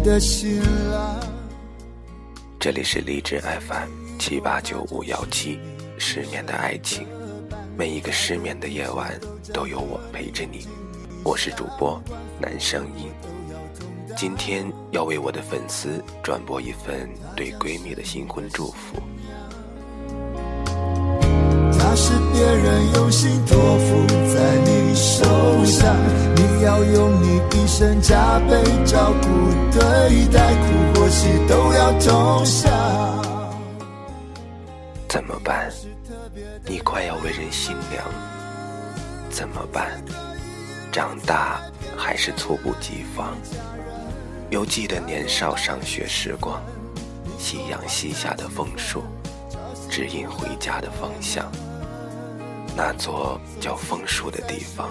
[0.00, 0.60] 的新
[0.90, 1.18] 郎。
[2.58, 5.58] 这里是荔枝 FM 七八九五幺七，
[5.98, 7.06] 失眠的爱情，
[7.76, 9.18] 每一个失眠的夜晚
[9.52, 10.66] 都有我陪着你。
[11.24, 12.02] 我是主播
[12.40, 13.10] 男声音，
[14.16, 19.00] 今天要为我的粉丝转播一份对闺蜜的新婚祝福。
[21.76, 25.24] 他是别人用心托付在你手
[25.64, 25.96] 上，
[26.36, 29.28] 你要用你一生加倍照顾
[29.72, 32.70] 对待，苦或喜都要同享。
[35.08, 35.70] 怎么办？
[36.66, 38.04] 你快要为人新娘，
[39.30, 40.02] 怎么办？
[40.92, 41.60] 长大
[41.96, 43.36] 还是猝不及防。
[44.50, 46.60] 犹记得年少上学时光，
[47.38, 49.02] 夕阳西下的枫树，
[49.90, 51.50] 指引回家的方向。
[52.76, 54.90] 那座叫枫树的地方，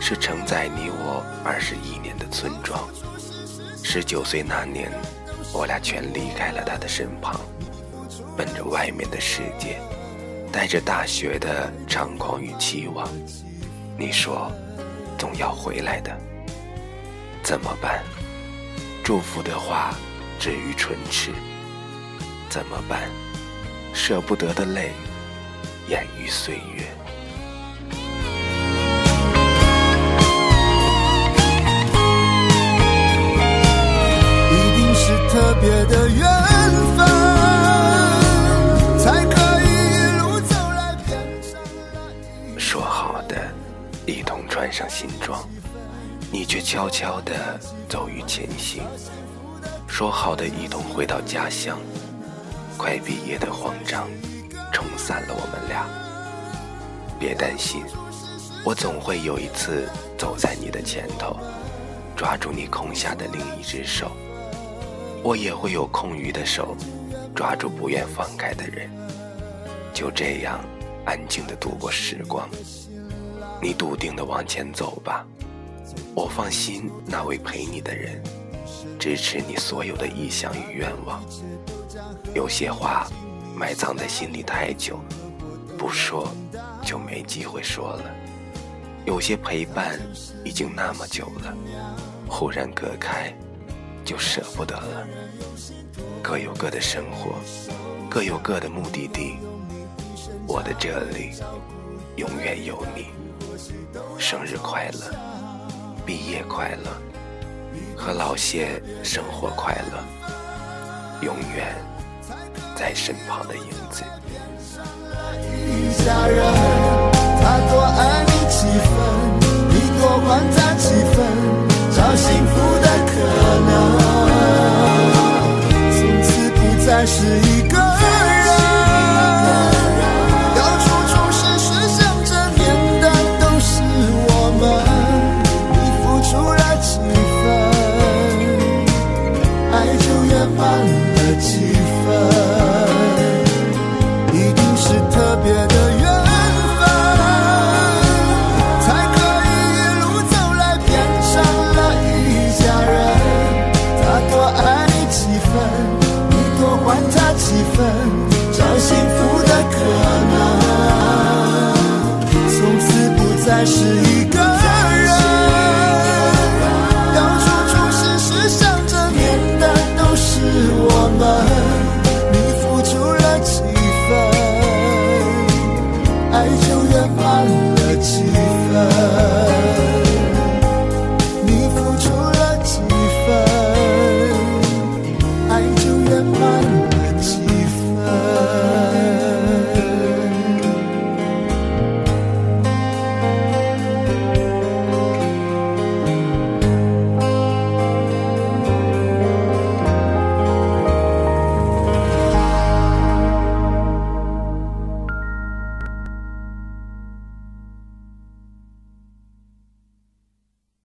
[0.00, 2.88] 是承载你我二十一年的村庄。
[3.82, 4.90] 十九岁那年，
[5.52, 7.38] 我俩全离开了他的身旁，
[8.36, 9.78] 奔着外面的世界，
[10.50, 13.08] 带着大学的猖狂与期望。
[13.96, 14.50] 你说，
[15.16, 16.10] 总要回来的，
[17.42, 18.02] 怎么办？
[19.04, 19.94] 祝福的话
[20.40, 21.30] 止于唇齿，
[22.48, 23.08] 怎么办？
[23.94, 24.92] 舍不得的泪
[25.88, 26.84] 掩于岁月。
[35.30, 36.24] 特别的缘
[36.96, 37.04] 分，
[38.96, 40.96] 才可以一路走来
[42.56, 43.34] 说好的
[44.06, 45.44] 一同穿上新装，
[46.30, 48.84] 你却悄悄地走于前行。
[49.88, 51.80] 说好的一同回到家乡，
[52.76, 54.08] 快毕业的慌张
[54.72, 55.86] 冲散了我们俩。
[57.18, 57.82] 别担心，
[58.64, 59.88] 我总会有一次
[60.18, 61.36] 走在你的前头，
[62.16, 64.10] 抓住你空下的另一只手。
[65.22, 66.76] 我也会有空余的手，
[67.34, 68.90] 抓住不愿放开的人，
[69.94, 70.60] 就这样
[71.06, 72.46] 安静的度过时光。
[73.62, 75.24] 你笃定的往前走吧，
[76.14, 78.22] 我放心那位陪你的人，
[78.98, 81.22] 支持你所有的意向与愿望。
[82.34, 83.06] 有些话
[83.54, 84.98] 埋藏在心里太久，
[85.78, 86.28] 不说
[86.82, 88.04] 就没机会说了。
[89.04, 90.00] 有些陪伴
[90.44, 91.54] 已经那么久了，
[92.28, 93.32] 忽然隔开。
[94.04, 95.08] 就舍不得了，
[96.22, 97.36] 各有各的生活，
[98.10, 99.38] 各有各的目的地。
[100.46, 101.30] 我的这里
[102.16, 103.06] 永远有你。
[104.18, 105.10] 生日快乐，
[106.04, 106.90] 毕业快乐，
[107.96, 109.98] 和老谢生活快乐，
[111.22, 111.74] 永远
[112.74, 114.04] 在身旁的影子。
[140.56, 141.48] 换了几
[142.04, 142.06] 分，
[144.32, 146.04] 一定是特别的缘
[146.78, 146.82] 分，
[148.80, 150.88] 才可以一路走来变
[151.32, 151.32] 成
[151.76, 152.06] 了一
[152.58, 152.62] 家
[152.92, 152.94] 人。
[154.02, 155.52] 他多爱你几分，
[156.30, 157.76] 你多还他几分，
[158.52, 159.74] 找幸福的可
[160.32, 160.34] 能。
[162.50, 162.84] 从此
[163.16, 164.03] 不再是。